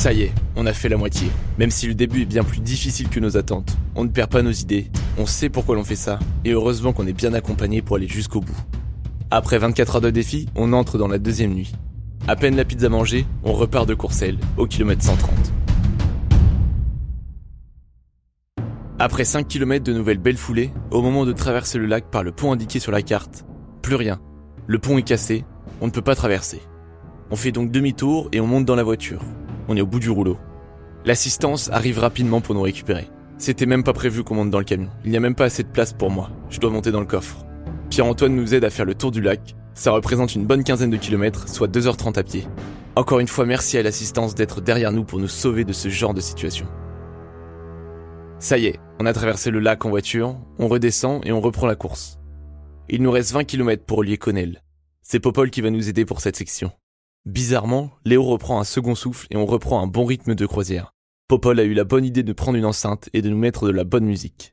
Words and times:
Ça 0.00 0.14
y 0.14 0.22
est, 0.22 0.32
on 0.56 0.64
a 0.64 0.72
fait 0.72 0.88
la 0.88 0.96
moitié. 0.96 1.28
Même 1.58 1.70
si 1.70 1.86
le 1.86 1.92
début 1.92 2.22
est 2.22 2.24
bien 2.24 2.42
plus 2.42 2.60
difficile 2.60 3.10
que 3.10 3.20
nos 3.20 3.36
attentes, 3.36 3.76
on 3.94 4.04
ne 4.04 4.08
perd 4.08 4.30
pas 4.30 4.40
nos 4.40 4.50
idées, 4.50 4.90
on 5.18 5.26
sait 5.26 5.50
pourquoi 5.50 5.74
l'on 5.74 5.84
fait 5.84 5.94
ça, 5.94 6.18
et 6.46 6.52
heureusement 6.52 6.94
qu'on 6.94 7.06
est 7.06 7.12
bien 7.12 7.34
accompagné 7.34 7.82
pour 7.82 7.96
aller 7.96 8.08
jusqu'au 8.08 8.40
bout. 8.40 8.56
Après 9.30 9.58
24 9.58 9.96
heures 9.96 10.00
de 10.00 10.08
défi, 10.08 10.48
on 10.56 10.72
entre 10.72 10.96
dans 10.96 11.06
la 11.06 11.18
deuxième 11.18 11.52
nuit. 11.52 11.74
À 12.28 12.34
peine 12.34 12.56
la 12.56 12.64
pizza 12.64 12.88
mangée, 12.88 13.26
on 13.44 13.52
repart 13.52 13.86
de 13.86 13.92
Courcelles, 13.92 14.38
au 14.56 14.66
kilomètre 14.66 15.02
130. 15.02 15.34
Après 18.98 19.26
5 19.26 19.46
km 19.46 19.84
de 19.84 19.92
nouvelles 19.92 20.16
belles 20.16 20.38
foulées, 20.38 20.70
au 20.90 21.02
moment 21.02 21.26
de 21.26 21.32
traverser 21.32 21.76
le 21.76 21.84
lac 21.84 22.10
par 22.10 22.22
le 22.22 22.32
pont 22.32 22.52
indiqué 22.52 22.78
sur 22.78 22.90
la 22.90 23.02
carte, 23.02 23.44
plus 23.82 23.96
rien. 23.96 24.18
Le 24.66 24.78
pont 24.78 24.96
est 24.96 25.02
cassé, 25.02 25.44
on 25.82 25.88
ne 25.88 25.92
peut 25.92 26.00
pas 26.00 26.14
traverser. 26.14 26.62
On 27.30 27.36
fait 27.36 27.52
donc 27.52 27.70
demi-tour 27.70 28.30
et 28.32 28.40
on 28.40 28.46
monte 28.46 28.64
dans 28.64 28.76
la 28.76 28.82
voiture. 28.82 29.20
On 29.70 29.76
est 29.76 29.80
au 29.80 29.86
bout 29.86 30.00
du 30.00 30.10
rouleau. 30.10 30.36
L'assistance 31.04 31.70
arrive 31.70 32.00
rapidement 32.00 32.40
pour 32.40 32.56
nous 32.56 32.60
récupérer. 32.60 33.08
C'était 33.38 33.66
même 33.66 33.84
pas 33.84 33.92
prévu 33.92 34.24
qu'on 34.24 34.34
monte 34.34 34.50
dans 34.50 34.58
le 34.58 34.64
camion. 34.64 34.90
Il 35.04 35.12
n'y 35.12 35.16
a 35.16 35.20
même 35.20 35.36
pas 35.36 35.44
assez 35.44 35.62
de 35.62 35.68
place 35.68 35.92
pour 35.92 36.10
moi. 36.10 36.28
Je 36.50 36.58
dois 36.58 36.70
monter 36.70 36.90
dans 36.90 36.98
le 36.98 37.06
coffre. 37.06 37.46
Pierre-Antoine 37.88 38.34
nous 38.34 38.52
aide 38.52 38.64
à 38.64 38.70
faire 38.70 38.84
le 38.84 38.96
tour 38.96 39.12
du 39.12 39.20
lac. 39.20 39.54
Ça 39.74 39.92
représente 39.92 40.34
une 40.34 40.44
bonne 40.44 40.64
quinzaine 40.64 40.90
de 40.90 40.96
kilomètres, 40.96 41.48
soit 41.48 41.68
2h30 41.68 42.18
à 42.18 42.24
pied. 42.24 42.48
Encore 42.96 43.20
une 43.20 43.28
fois, 43.28 43.46
merci 43.46 43.78
à 43.78 43.84
l'assistance 43.84 44.34
d'être 44.34 44.60
derrière 44.60 44.90
nous 44.90 45.04
pour 45.04 45.20
nous 45.20 45.28
sauver 45.28 45.62
de 45.62 45.72
ce 45.72 45.88
genre 45.88 46.14
de 46.14 46.20
situation. 46.20 46.66
Ça 48.40 48.58
y 48.58 48.66
est, 48.66 48.80
on 48.98 49.06
a 49.06 49.12
traversé 49.12 49.52
le 49.52 49.60
lac 49.60 49.84
en 49.84 49.90
voiture, 49.90 50.36
on 50.58 50.66
redescend 50.66 51.24
et 51.24 51.30
on 51.30 51.40
reprend 51.40 51.68
la 51.68 51.76
course. 51.76 52.18
Il 52.88 53.02
nous 53.02 53.12
reste 53.12 53.30
20 53.30 53.44
km 53.44 53.84
pour 53.84 53.98
relier 53.98 54.18
Connell. 54.18 54.64
C'est 55.00 55.20
Popol 55.20 55.50
qui 55.50 55.60
va 55.60 55.70
nous 55.70 55.88
aider 55.88 56.04
pour 56.04 56.20
cette 56.20 56.36
section. 56.36 56.72
Bizarrement, 57.30 57.92
Léo 58.04 58.24
reprend 58.24 58.58
un 58.58 58.64
second 58.64 58.96
souffle 58.96 59.28
et 59.30 59.36
on 59.36 59.46
reprend 59.46 59.80
un 59.80 59.86
bon 59.86 60.04
rythme 60.04 60.34
de 60.34 60.46
croisière. 60.46 60.94
Popol 61.28 61.60
a 61.60 61.62
eu 61.62 61.74
la 61.74 61.84
bonne 61.84 62.04
idée 62.04 62.24
de 62.24 62.32
prendre 62.32 62.58
une 62.58 62.64
enceinte 62.64 63.08
et 63.12 63.22
de 63.22 63.30
nous 63.30 63.38
mettre 63.38 63.68
de 63.68 63.70
la 63.70 63.84
bonne 63.84 64.04
musique. 64.04 64.52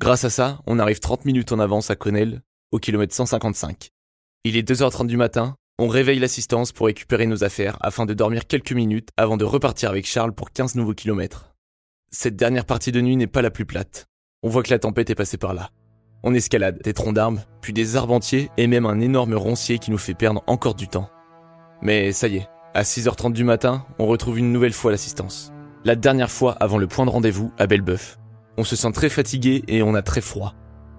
Grâce 0.00 0.24
à 0.24 0.30
ça, 0.30 0.60
on 0.66 0.80
arrive 0.80 0.98
30 0.98 1.26
minutes 1.26 1.52
en 1.52 1.60
avance 1.60 1.92
à 1.92 1.96
Connell, 1.96 2.42
au 2.72 2.80
kilomètre 2.80 3.14
155. 3.14 3.90
Il 4.42 4.56
est 4.56 4.68
2h30 4.68 5.06
du 5.06 5.16
matin, 5.16 5.54
on 5.78 5.86
réveille 5.86 6.18
l'assistance 6.18 6.72
pour 6.72 6.86
récupérer 6.86 7.26
nos 7.26 7.44
affaires 7.44 7.76
afin 7.82 8.04
de 8.04 8.14
dormir 8.14 8.48
quelques 8.48 8.72
minutes 8.72 9.10
avant 9.16 9.36
de 9.36 9.44
repartir 9.44 9.88
avec 9.88 10.04
Charles 10.04 10.32
pour 10.32 10.50
15 10.50 10.74
nouveaux 10.74 10.94
kilomètres. 10.94 11.54
Cette 12.10 12.34
dernière 12.34 12.64
partie 12.64 12.90
de 12.90 13.00
nuit 13.00 13.14
n'est 13.14 13.28
pas 13.28 13.42
la 13.42 13.52
plus 13.52 13.64
plate. 13.64 14.06
On 14.42 14.48
voit 14.48 14.64
que 14.64 14.70
la 14.70 14.80
tempête 14.80 15.10
est 15.10 15.14
passée 15.14 15.38
par 15.38 15.54
là. 15.54 15.70
On 16.24 16.34
escalade 16.34 16.82
des 16.82 16.94
troncs 16.94 17.14
d'arbres, 17.14 17.44
puis 17.60 17.72
des 17.72 17.94
arbres 17.94 18.14
entiers 18.14 18.50
et 18.56 18.66
même 18.66 18.86
un 18.86 18.98
énorme 18.98 19.34
roncier 19.34 19.78
qui 19.78 19.92
nous 19.92 19.98
fait 19.98 20.14
perdre 20.14 20.42
encore 20.48 20.74
du 20.74 20.88
temps. 20.88 21.08
Mais 21.82 22.12
ça 22.12 22.28
y 22.28 22.36
est, 22.36 22.48
à 22.74 22.82
6h30 22.82 23.32
du 23.32 23.44
matin, 23.44 23.84
on 23.98 24.06
retrouve 24.06 24.38
une 24.38 24.52
nouvelle 24.52 24.72
fois 24.72 24.90
l'assistance. 24.90 25.52
La 25.84 25.94
dernière 25.94 26.30
fois 26.30 26.52
avant 26.60 26.78
le 26.78 26.86
point 26.86 27.06
de 27.06 27.10
rendez-vous 27.10 27.52
à 27.58 27.66
Belbeuf. 27.66 28.18
On 28.56 28.64
se 28.64 28.76
sent 28.76 28.92
très 28.92 29.08
fatigué 29.08 29.62
et 29.68 29.82
on 29.82 29.94
a 29.94 30.02
très 30.02 30.20
froid. 30.20 30.54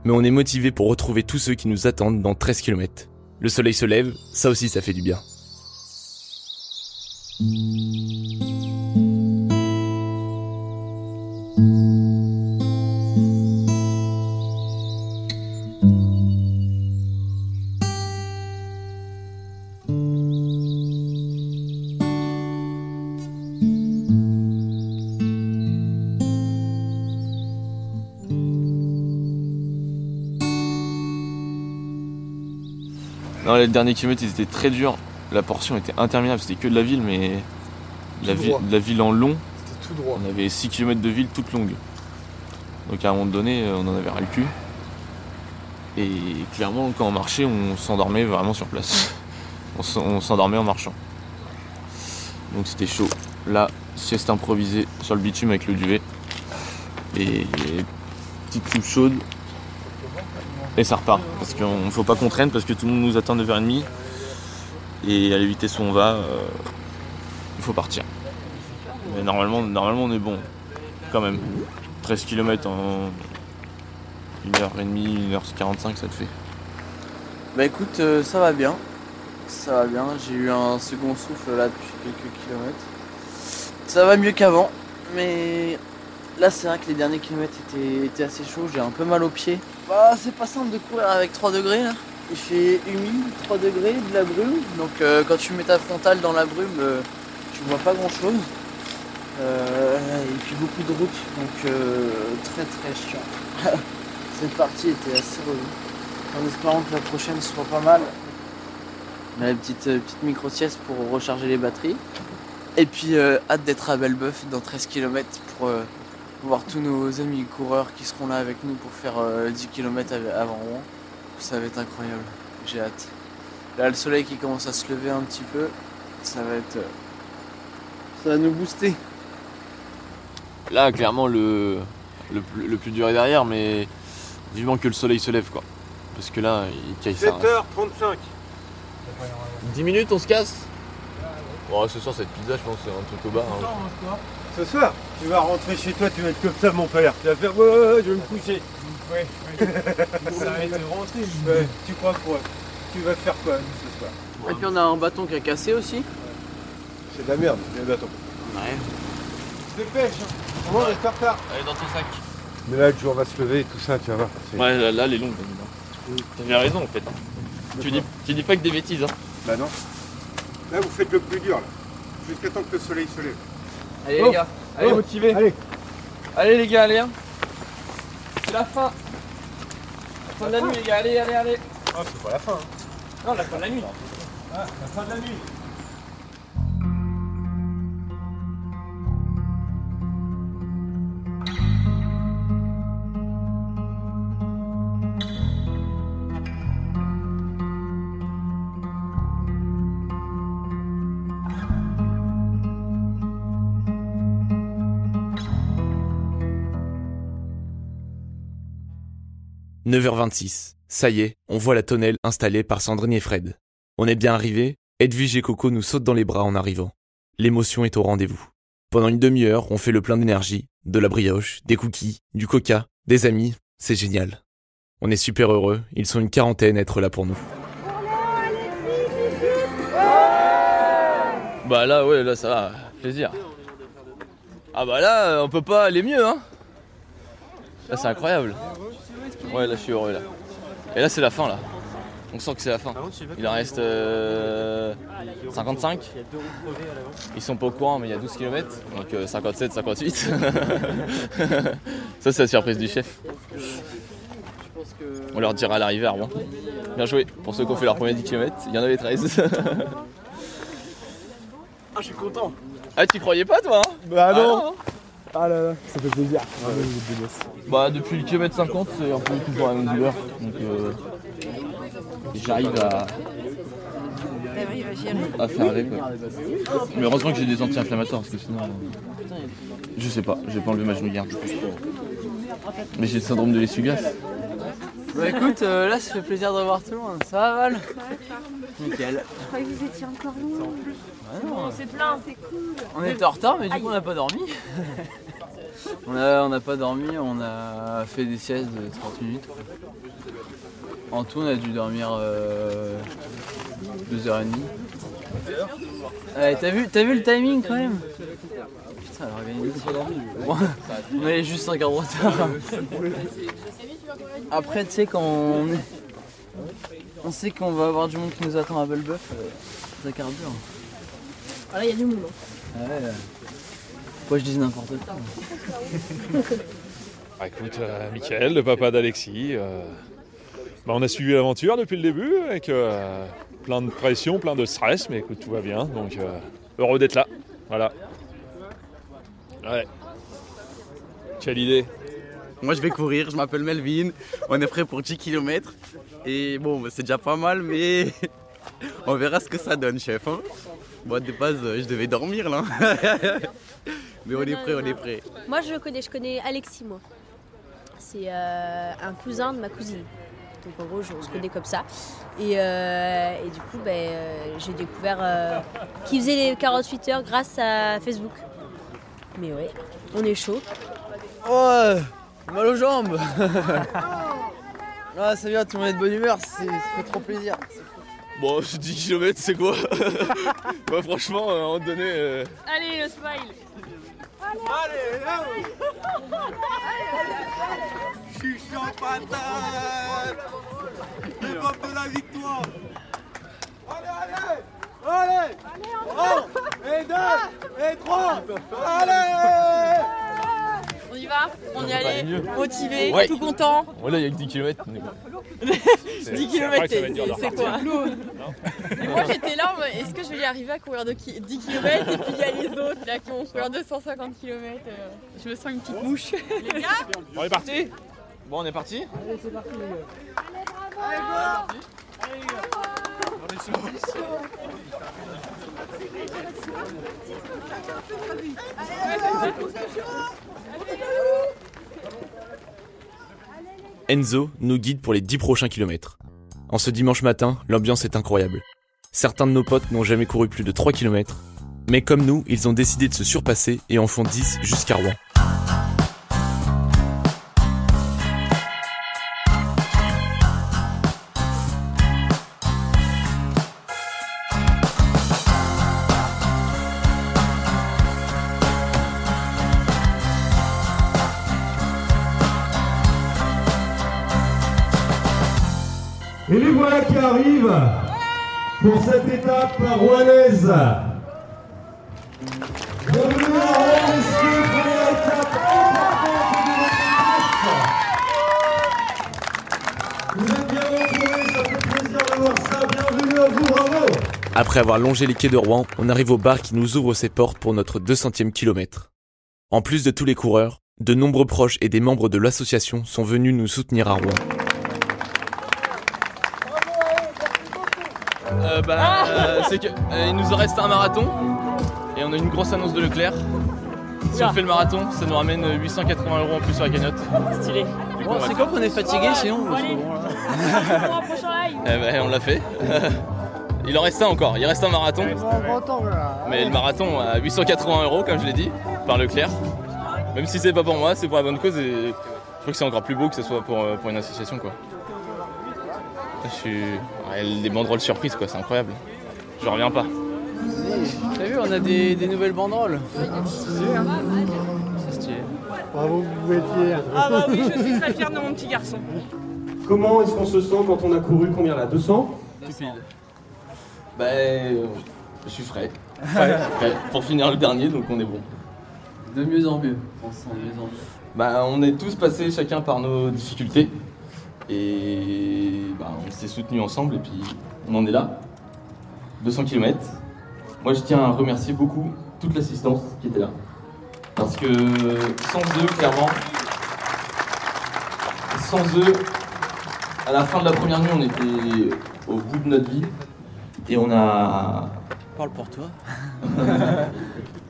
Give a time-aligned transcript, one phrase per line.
[0.05, 3.09] Mais on est motivé pour retrouver tous ceux qui nous attendent dans 13 km.
[3.41, 5.19] Le soleil se lève, ça aussi ça fait du bien.
[33.61, 34.97] Les derniers kilomètres, ils étaient très durs.
[35.31, 36.39] La portion était interminable.
[36.39, 37.31] C'était que de la ville, mais
[38.23, 38.61] la, droit.
[38.69, 39.35] la ville en long.
[39.65, 40.19] C'était tout droit.
[40.23, 41.73] On avait 6 km de ville toute longue.
[42.89, 44.45] Donc à un moment donné, euh, on en avait ras le cul.
[45.97, 46.09] Et
[46.55, 49.13] clairement, quand on marchait, on s'endormait vraiment sur place.
[49.77, 50.91] On s'endormait en marchant.
[52.53, 53.07] Donc c'était chaud.
[53.47, 56.01] Là, sieste improvisée sur le bitume avec le duvet.
[57.15, 57.45] Et
[58.47, 59.13] petite soupe chaude.
[60.77, 61.21] Et ça repart.
[61.39, 63.83] Parce qu'il ne faut pas qu'on traîne parce que tout le monde nous attend 9h30.
[65.07, 66.41] Et à la vitesse où on va, euh,
[67.57, 68.03] il faut partir.
[69.15, 70.37] Mais normalement, normalement on est bon.
[71.11, 71.39] Quand même.
[72.03, 73.09] 13 km en
[74.51, 76.27] 1h30, 1h45 ça te fait.
[77.55, 78.75] Bah écoute, euh, ça va bien.
[79.47, 80.05] Ça va bien.
[80.25, 82.85] J'ai eu un second souffle là depuis quelques kilomètres.
[83.87, 84.69] Ça va mieux qu'avant,
[85.15, 85.77] mais
[86.39, 88.67] là c'est vrai que les derniers kilomètres étaient, étaient assez chauds.
[88.73, 89.59] J'ai un peu mal aux pieds.
[89.89, 91.93] Bah c'est pas simple de courir avec 3 degrés là.
[92.29, 94.61] Il fait humide, 3 degrés, de la brume.
[94.77, 97.01] Donc euh, quand tu mets ta frontale dans la brume, euh,
[97.53, 98.35] tu vois pas grand chose.
[99.39, 102.11] et puis beaucoup de routes, donc euh,
[102.43, 103.19] très très chiant.
[104.39, 105.57] Cette partie était assez relou
[106.37, 108.01] en espérant que la prochaine soit pas mal.
[109.39, 111.95] La petite, euh, petite micro-sieste pour recharger les batteries.
[112.77, 115.27] Et puis euh, hâte d'être à Belbeuf dans 13 km
[115.57, 115.83] pour euh,
[116.43, 120.13] voir tous nos amis coureurs qui seront là avec nous pour faire euh, 10 km
[120.35, 120.81] avant Rouen.
[121.39, 122.23] Ça va être incroyable,
[122.65, 123.07] j'ai hâte.
[123.77, 125.67] Là le soleil qui commence à se lever un petit peu,
[126.23, 126.77] ça va être...
[126.77, 126.81] euh,
[128.23, 128.93] ça va nous booster.
[130.71, 131.79] Là, clairement, le,
[132.33, 133.87] le, plus- le plus dur est derrière, mais
[134.53, 135.63] vivement que le soleil se lève quoi.
[136.15, 137.27] Parce que là, il caille ça.
[137.27, 138.15] 7h35.
[139.73, 140.55] 10 minutes, on se casse?
[141.69, 143.45] Bon, ce soir, cette pizza, je pense, c'est un truc au bas.
[143.49, 144.17] hein.
[144.57, 147.13] Ce soir, tu vas rentrer chez toi, tu vas être comme ça, mon père.
[147.21, 148.61] Tu vas faire ouais, ouais, ouais, je vais me coucher.
[149.11, 149.25] Ouais.
[150.37, 151.19] ça va être rentré.
[151.47, 152.39] Ouais, tu crois quoi?
[152.93, 154.11] Tu vas faire quoi ce soir?
[154.49, 156.03] Et puis on a un bâton qui a cassé aussi.
[157.15, 158.07] C'est de la merde, les bâtons.
[158.55, 158.75] Ouais.
[159.77, 160.71] Dépêche, hein.
[160.73, 161.37] on va être en retard.
[161.53, 162.05] Allez, dans ton sac.
[162.67, 164.29] Mais là, le jour va se lever et tout ça, tu vas voir.
[164.51, 166.23] C'est- Ouais, là, là, elle est longue, Daniel.
[166.37, 167.03] T'as bien raison, en fait.
[167.81, 169.07] Tu dis, tu dis pas que des bêtises, hein.
[169.47, 169.67] Bah non.
[170.71, 171.63] Là, vous faites le plus dur, là.
[172.27, 173.35] Jusqu'à temps que le soleil se lève.
[174.07, 174.25] Allez Oh.
[174.27, 174.47] les gars,
[174.77, 174.95] allez Oh.
[174.95, 175.33] motivés.
[175.35, 175.53] Allez.
[176.37, 176.97] Allez les gars, allez.
[176.99, 177.09] hein.
[178.45, 178.91] C'est la fin.
[180.27, 181.57] La fin de la nuit les gars, allez, allez, allez.
[181.95, 182.53] Oh, c'est pas la fin.
[182.53, 183.25] hein.
[183.27, 183.83] Non, la fin de la nuit.
[184.53, 185.37] Ah, la fin de la nuit.
[209.89, 210.75] 9h26.
[210.87, 213.57] Ça y est, on voit la tonnelle installée par Sandrine et Fred.
[213.97, 216.91] On est bien arrivé, Edwige et Coco nous sautent dans les bras en arrivant.
[217.37, 218.47] L'émotion est au rendez-vous.
[218.91, 222.85] Pendant une demi-heure, on fait le plein d'énergie, de la brioche, des cookies, du coca,
[223.07, 224.41] des amis, c'est génial.
[225.01, 227.37] On est super heureux, ils sont une quarantaine à être là pour nous.
[231.67, 232.71] Bah là, ouais, là, ça va.
[233.01, 233.31] Plaisir.
[234.73, 236.39] Ah bah là, on peut pas aller mieux, hein.
[237.89, 238.55] Là, c'est incroyable.
[239.53, 240.19] Ouais, là, je suis heureux, là.
[240.95, 241.57] Et là, c'est la fin, là.
[242.33, 242.93] On sent que c'est la fin.
[243.39, 244.93] Il en reste euh,
[245.51, 245.99] 55.
[247.35, 248.67] Ils sont pas au courant, mais il y a 12 km.
[248.95, 250.11] Donc euh, 57, 58.
[252.19, 253.17] Ça, c'est la surprise du chef.
[255.33, 256.29] On leur dira à l'arrivée Rouen.
[256.95, 257.25] Bien joué.
[257.43, 259.41] Pour ceux qui ont fait leur premier 10 km, il y en avait 13.
[261.95, 262.53] Ah, je suis content.
[262.95, 263.91] ah, tu croyais pas, toi hein?
[264.05, 264.73] Bah non.
[264.77, 264.91] Ah
[265.33, 266.41] là là, ça fait plaisir.
[267.67, 270.13] Bah depuis le kilomètre 50 c'est un peu toujours la même douleur.
[270.41, 270.91] Donc euh,
[272.35, 273.05] j'arrive à,
[275.43, 275.87] à faire avec.
[276.95, 278.59] Mais heureusement que j'ai des anti-inflammatoires parce que sinon.
[278.59, 279.35] euh,
[279.97, 281.25] je sais pas, j'ai pas enlevé ma genouillère.
[282.99, 284.03] Mais j'ai le syndrome de l'essuie-glace.
[285.15, 287.23] Bah écoute, euh, là ça fait plaisir de revoir tout le monde.
[287.25, 287.79] Ça va Val
[288.79, 289.23] Nickel.
[289.41, 291.71] Je croyais que vous étiez encore loin.
[291.75, 292.19] C'est plein.
[292.25, 292.75] C'est cool.
[292.95, 294.41] On était en retard mais du coup on n'a pas dormi.
[296.07, 299.47] on a on n'a pas dormi, on a fait des siestes de 30 minutes.
[301.11, 302.99] En tout on a dû dormir euh,
[304.13, 304.45] 2h30.
[306.35, 307.99] Ouais, t'as vu, t'as vu le timing quand même?
[309.01, 310.07] Putain l'organisation.
[311.15, 312.49] On avait juste 5 heures de retard.
[314.51, 315.79] Après tu sais quand on est-
[317.23, 319.43] On sait qu'on va avoir du monde qui nous attend à Belbeuf, euh,
[320.03, 320.51] ça carbure.
[321.73, 322.19] Ah là, il y a du monde.
[322.77, 322.85] Ouais.
[322.89, 323.11] euh,
[324.21, 325.15] Pourquoi je dis n'importe quoi
[327.39, 329.81] Bah, écoute, euh, Mickaël, le papa d'Alexis, euh,
[330.87, 333.25] bah, on a suivi l'aventure depuis le début avec euh,
[333.63, 336.39] plein de pression, plein de stress, mais écoute, tout va bien, donc euh,
[336.79, 337.27] heureux d'être là.
[337.67, 337.91] Voilà.
[339.63, 339.85] Ouais.
[341.39, 341.85] Quelle idée
[342.61, 344.09] Moi je vais courir, je m'appelle Melvin,
[344.49, 345.73] on est prêt pour 10 km.
[346.25, 348.07] Et bon, bah, c'est déjà pas mal, mais
[349.07, 350.27] on verra ce que ça donne, chef.
[350.27, 350.39] hein.
[351.05, 352.63] Bon, de base, euh, je devais dormir là.
[354.25, 355.21] mais on est prêt, on est prêt.
[355.47, 356.01] Moi, je le connais.
[356.01, 356.99] Je connais Alexis, moi.
[357.97, 360.03] C'est euh, un cousin de ma cousine.
[360.65, 361.85] Donc, en gros, je- on se connaît comme ça.
[362.37, 365.59] Et, euh, et du coup, ben, euh, j'ai découvert euh,
[366.05, 368.31] qu'il faisait les 48 heures grâce à Facebook.
[369.39, 369.69] Mais ouais,
[370.15, 370.61] on est chaud.
[371.49, 371.93] Oh
[372.53, 373.19] Mal aux jambes.
[375.21, 377.55] Ah ça vient, tout le monde est de bonne humeur, c'est- ça fait trop plaisir.
[378.41, 379.75] Bon 10 km c'est quoi?
[380.89, 382.03] Bah franchement à un moment donné.
[382.05, 383.53] euh, Allez, le smile.
[388.33, 390.37] Je suis chaud patate.
[391.41, 392.61] Le de la victoire.
[393.89, 394.63] Allez, allez
[395.07, 395.55] Allez.
[396.17, 398.41] Allez Et deux Et trois.
[398.87, 399.78] Allez
[401.29, 402.23] va On y allait,
[402.57, 403.27] motivé, Ouais.
[403.27, 403.85] tout content.
[404.01, 404.83] Voilà il y a que 10 km.
[406.33, 406.85] 10 km,
[407.39, 407.79] c'est quoi
[409.01, 411.59] Et moi j'étais là, est-ce que je vais y arriver à courir de qui- 10
[411.59, 414.79] km et puis il y a les autres là qui vont courir 250 km.
[415.43, 416.31] je me sens une petite mouche.
[416.73, 416.87] Les gars
[417.37, 417.87] On est parti.
[418.49, 419.05] Bon on est parti
[434.09, 436.17] Enzo nous guide pour les 10 prochains kilomètres.
[436.69, 438.61] En ce dimanche matin, l'ambiance est incroyable.
[439.11, 441.35] Certains de nos potes n'ont jamais couru plus de 3 km,
[441.89, 445.13] mais comme nous, ils ont décidé de se surpasser et en font 10 jusqu'à Rouen.
[468.81, 470.73] Pour cette étape rouennaise.
[484.55, 487.29] Après avoir longé les quais de Rouen, on arrive au bar qui nous ouvre ses
[487.29, 489.11] portes pour notre 200e kilomètre.
[489.71, 493.23] En plus de tous les coureurs, de nombreux proches et des membres de l'association sont
[493.23, 494.58] venus nous soutenir à Rouen.
[498.79, 501.27] Euh, bah, euh, c'est que euh, il nous en reste un marathon
[502.17, 503.33] et on a une grosse annonce de Leclerc.
[504.31, 507.19] Si on fait le marathon, ça nous ramène 880 euros en plus sur la cagnotte.
[507.61, 507.85] Stylé.
[508.23, 509.95] Bon, c'est quoi qu'on est fatigué sinon parce que Allez.
[509.95, 510.11] bon,
[511.33, 511.77] live.
[511.85, 512.61] Eh ben, on l'a fait.
[513.87, 515.25] Il en reste un encore, il reste un marathon.
[516.49, 518.71] Mais le marathon à 880 euros, comme je l'ai dit,
[519.07, 519.49] par Leclerc.
[520.35, 522.77] Même si c'est pas pour moi, c'est pour la bonne cause et je trouve que
[522.77, 524.71] c'est encore plus beau que ce soit pour, pour une association quoi.
[526.45, 526.81] Je suis.
[527.29, 528.93] ouais, les banderoles surprises quoi, c'est incroyable.
[529.61, 530.05] Je reviens pas.
[531.35, 532.99] T'as vu, on a des, des nouvelles banderoles.
[533.15, 533.61] C'est
[535.13, 535.35] stylé.
[535.93, 536.95] Bravo, vous êtes fiers.
[537.15, 538.97] Ah bah oui, je suis très fière de mon petit garçon.
[539.87, 542.29] Comment est-ce qu'on se sent quand on a couru combien là 200
[544.17, 544.85] Bah, euh,
[545.45, 545.89] je suis frais.
[546.23, 548.39] Frais pour finir le dernier, donc on est bon.
[549.35, 549.95] De mieux en mieux.
[550.23, 550.91] On se sent de mieux en mieux.
[551.35, 553.89] Bah, on est tous passés chacun par nos difficultés
[554.69, 557.55] et bah, on s'est soutenus ensemble et puis
[557.89, 558.39] on en est là.
[559.43, 559.97] 200 km.
[560.83, 563.49] Moi je tiens à remercier beaucoup toute l'assistance qui était là.
[564.35, 564.67] Parce que
[565.51, 566.29] sans eux, clairement,
[568.59, 569.13] sans eux,
[570.25, 571.95] à la fin de la première nuit, on était
[572.27, 573.01] au bout de notre vie
[573.89, 574.89] et on a
[575.35, 575.85] Parle pour toi.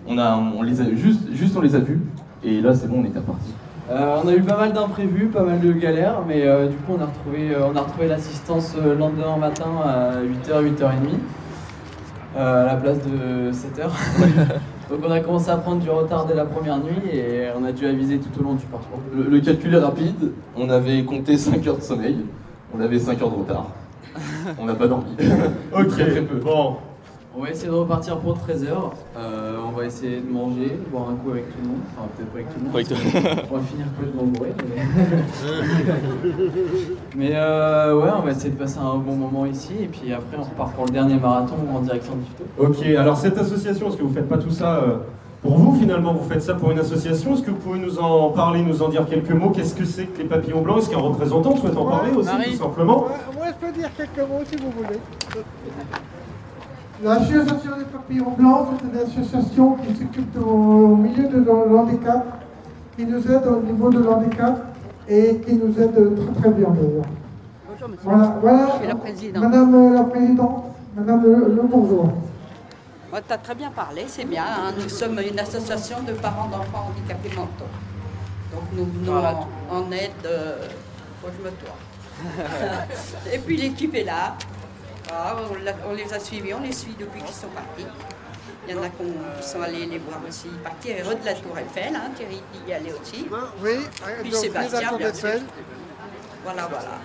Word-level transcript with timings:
on 0.07 0.17
a 0.17 0.35
on 0.35 0.61
les 0.63 0.81
a 0.81 0.89
juste 0.95 1.31
juste 1.33 1.55
on 1.55 1.61
les 1.61 1.75
a 1.75 1.79
vus 1.79 2.01
et 2.43 2.61
là 2.61 2.73
c'est 2.73 2.87
bon 2.87 3.01
on 3.01 3.05
était 3.05 3.19
reparti. 3.19 3.51
Euh, 3.51 3.68
on 3.91 4.27
a 4.27 4.33
eu 4.33 4.41
pas 4.41 4.57
mal 4.57 4.73
d'imprévus, 4.73 5.27
pas 5.27 5.43
mal 5.43 5.59
de 5.59 5.71
galères, 5.71 6.21
mais 6.27 6.43
euh, 6.45 6.67
du 6.67 6.75
coup 6.77 6.93
on 6.97 7.01
a 7.01 7.05
retrouvé, 7.05 7.51
euh, 7.51 7.67
on 7.71 7.75
a 7.75 7.81
retrouvé 7.81 8.07
l'assistance 8.07 8.75
euh, 8.77 8.93
le 8.93 8.99
lendemain 8.99 9.37
matin 9.37 9.65
à 9.83 10.11
8h, 10.21 10.63
8h30, 10.63 10.83
euh, 12.37 12.63
à 12.63 12.65
la 12.67 12.75
place 12.75 12.99
de 12.99 13.51
7h. 13.51 13.89
Donc 14.89 14.99
on 15.07 15.11
a 15.11 15.19
commencé 15.19 15.49
à 15.51 15.57
prendre 15.57 15.81
du 15.81 15.89
retard 15.89 16.25
dès 16.25 16.33
la 16.33 16.45
première 16.45 16.77
nuit 16.77 16.99
et 17.13 17.47
on 17.59 17.63
a 17.63 17.71
dû 17.71 17.85
aviser 17.85 18.17
tout 18.19 18.39
au 18.39 18.43
long 18.43 18.53
du 18.55 18.65
parcours. 18.65 18.99
Le, 19.15 19.23
le 19.23 19.39
calcul 19.39 19.73
est 19.73 19.77
rapide, 19.79 20.31
on 20.57 20.69
avait 20.69 21.03
compté 21.03 21.37
5 21.37 21.65
heures 21.67 21.77
de 21.77 21.81
sommeil, 21.83 22.17
on 22.75 22.81
avait 22.81 22.97
5 22.99 23.21
heures 23.21 23.31
de 23.31 23.35
retard. 23.37 23.67
On 24.59 24.65
n'a 24.65 24.73
pas 24.73 24.87
dormi. 24.87 25.15
Ok, 25.71 25.87
Très, 25.89 26.09
très 26.09 26.21
peu. 26.23 26.37
bon. 26.37 26.77
On 27.39 27.43
va 27.43 27.51
essayer 27.51 27.69
de 27.69 27.73
repartir 27.73 28.17
pour 28.17 28.35
13h, 28.35 28.67
on 29.15 29.71
va 29.71 29.85
essayer 29.85 30.19
de 30.19 30.29
manger, 30.29 30.77
boire 30.91 31.07
un 31.09 31.15
coup 31.15 31.31
avec 31.31 31.49
tout 31.49 31.57
le 31.63 31.69
monde, 31.69 31.79
enfin 31.95 32.09
peut-être 32.17 32.31
pas 32.31 32.39
avec 32.39 32.49
tout 32.49 32.59
le 32.59 32.65
monde. 32.65 32.73
Pas 32.73 32.79
avec 32.79 32.89
toi. 32.89 33.47
On 33.49 33.55
va 33.55 33.63
finir 33.63 33.85
complètement 33.95 34.23
bourré. 34.23 34.49
Mais, 37.15 37.15
mais 37.29 37.31
euh, 37.35 37.97
ouais, 37.97 38.09
on 38.17 38.23
va 38.23 38.31
essayer 38.31 38.49
de 38.49 38.57
passer 38.57 38.79
un 38.79 38.97
bon 38.97 39.15
moment 39.15 39.45
ici 39.45 39.71
et 39.81 39.87
puis 39.87 40.11
après 40.11 40.35
on 40.37 40.43
repart 40.43 40.73
pour 40.73 40.85
le 40.87 40.91
dernier 40.91 41.15
marathon 41.15 41.55
en 41.73 41.79
direction 41.79 42.11
d'Ifto. 42.17 42.43
Ok, 42.57 42.85
alors 42.97 43.15
cette 43.15 43.37
association, 43.37 43.87
est-ce 43.87 43.95
que 43.95 44.03
vous 44.03 44.13
faites 44.13 44.27
pas 44.27 44.37
tout 44.37 44.51
ça 44.51 44.75
euh, 44.75 44.97
pour 45.41 45.57
vous 45.57 45.79
finalement 45.79 46.11
Vous 46.11 46.27
faites 46.27 46.41
ça 46.41 46.55
pour 46.55 46.71
une 46.71 46.79
association? 46.79 47.35
Est-ce 47.35 47.43
que 47.43 47.51
vous 47.51 47.57
pouvez 47.57 47.79
nous 47.79 47.99
en 47.99 48.31
parler, 48.31 48.61
nous 48.61 48.81
en 48.81 48.89
dire 48.89 49.05
quelques 49.07 49.31
mots? 49.31 49.51
Qu'est-ce 49.51 49.75
que 49.75 49.85
c'est 49.85 50.07
que 50.07 50.17
les 50.17 50.27
papillons 50.27 50.61
blancs? 50.61 50.79
Est-ce 50.79 50.89
qu'un 50.89 50.97
représentant 50.97 51.55
souhaite 51.55 51.77
en 51.77 51.85
parler 51.85 52.11
aussi, 52.11 52.27
Marie. 52.27 52.51
tout 52.51 52.63
simplement? 52.63 53.07
Moi, 53.33 53.45
je 53.47 53.65
peux 53.65 53.71
dire 53.71 53.89
quelques 53.95 54.27
mots 54.27 54.43
si 54.45 54.57
vous 54.57 54.71
voulez. 54.71 54.99
L'association 57.01 57.77
des 57.77 57.85
papillons 57.85 58.31
blancs, 58.37 58.67
c'est 58.81 58.87
une 58.87 58.97
association 59.07 59.75
qui 59.75 59.95
s'occupe 59.95 60.35
au, 60.45 60.95
milieu 60.97 61.27
de 61.29 61.39
l'handicap, 61.39 62.25
qui 62.97 63.05
nous 63.05 63.19
aide 63.31 63.47
au 63.47 63.61
niveau 63.61 63.89
de 63.89 63.99
l'handicap 64.03 64.75
et 65.07 65.37
qui 65.45 65.53
nous 65.53 65.73
aide 65.79 65.93
très 65.93 66.41
très 66.41 66.49
bien 66.51 66.69
d'ailleurs. 66.69 67.05
Bonjour 67.69 67.87
monsieur. 67.89 68.03
Voilà, 68.03 68.37
voilà. 68.41 68.67
Je 68.73 68.77
suis 68.79 68.87
la 68.87 68.95
présidente. 68.95 69.43
Madame 69.43 69.93
la 69.93 70.03
présidente, 70.03 70.63
Madame 70.95 71.23
le. 71.23 71.61
Moi, 73.11 73.21
tu 73.25 73.33
as 73.33 73.37
très 73.37 73.55
bien 73.55 73.71
parlé, 73.71 74.03
c'est 74.07 74.25
bien. 74.25 74.43
hein. 74.43 74.73
Nous 74.77 74.89
sommes 74.89 75.19
une 75.19 75.39
association 75.39 75.97
de 76.05 76.11
parents 76.13 76.47
d'enfants 76.47 76.89
handicapés 76.91 77.29
mentaux. 77.35 77.65
Donc 78.53 78.63
nous 78.75 78.85
venons 78.85 79.13
Voilà. 79.19 79.39
en, 79.71 79.77
en 79.77 79.91
aide. 79.91 80.11
euh, 80.25 80.57
faut 81.21 81.27
que 81.27 81.33
je 81.39 81.43
me 81.43 81.51
toie. 81.51 81.75
Et 83.33 83.39
puis 83.39 83.55
l'équipe 83.57 83.95
est 83.95 84.03
là. 84.03 84.35
Ah, 85.11 85.35
on, 85.89 85.93
les 85.93 86.13
a 86.13 86.19
suivis, 86.19 86.53
on 86.53 86.61
les 86.61 86.71
suit 86.71 86.95
depuis 86.99 87.21
qu'ils 87.21 87.35
sont 87.35 87.47
partis. 87.47 87.85
Il 88.67 88.75
y 88.75 88.77
en 88.77 88.83
a 88.83 88.89
qui 88.89 89.47
sont 89.47 89.61
allés 89.61 89.85
les 89.85 89.97
voir 89.97 90.19
aussi 90.27 90.47
partir. 90.63 90.95
Heureux 91.03 91.15
de 91.15 91.25
la 91.25 91.33
Tour 91.33 91.57
Eiffel, 91.57 91.95
hein, 91.95 92.11
Thierry 92.15 92.41
y 92.67 92.73
allait 92.73 92.93
aussi. 92.93 93.27
Oui, 93.63 93.71
Puis 94.21 94.29
donc, 94.29 94.39
Sébastien, 94.39 94.97
bien 94.97 95.07
d'Eiffel. 95.09 95.39
sûr. 95.39 95.47
Voilà, 96.43 96.67
voilà. 96.67 96.99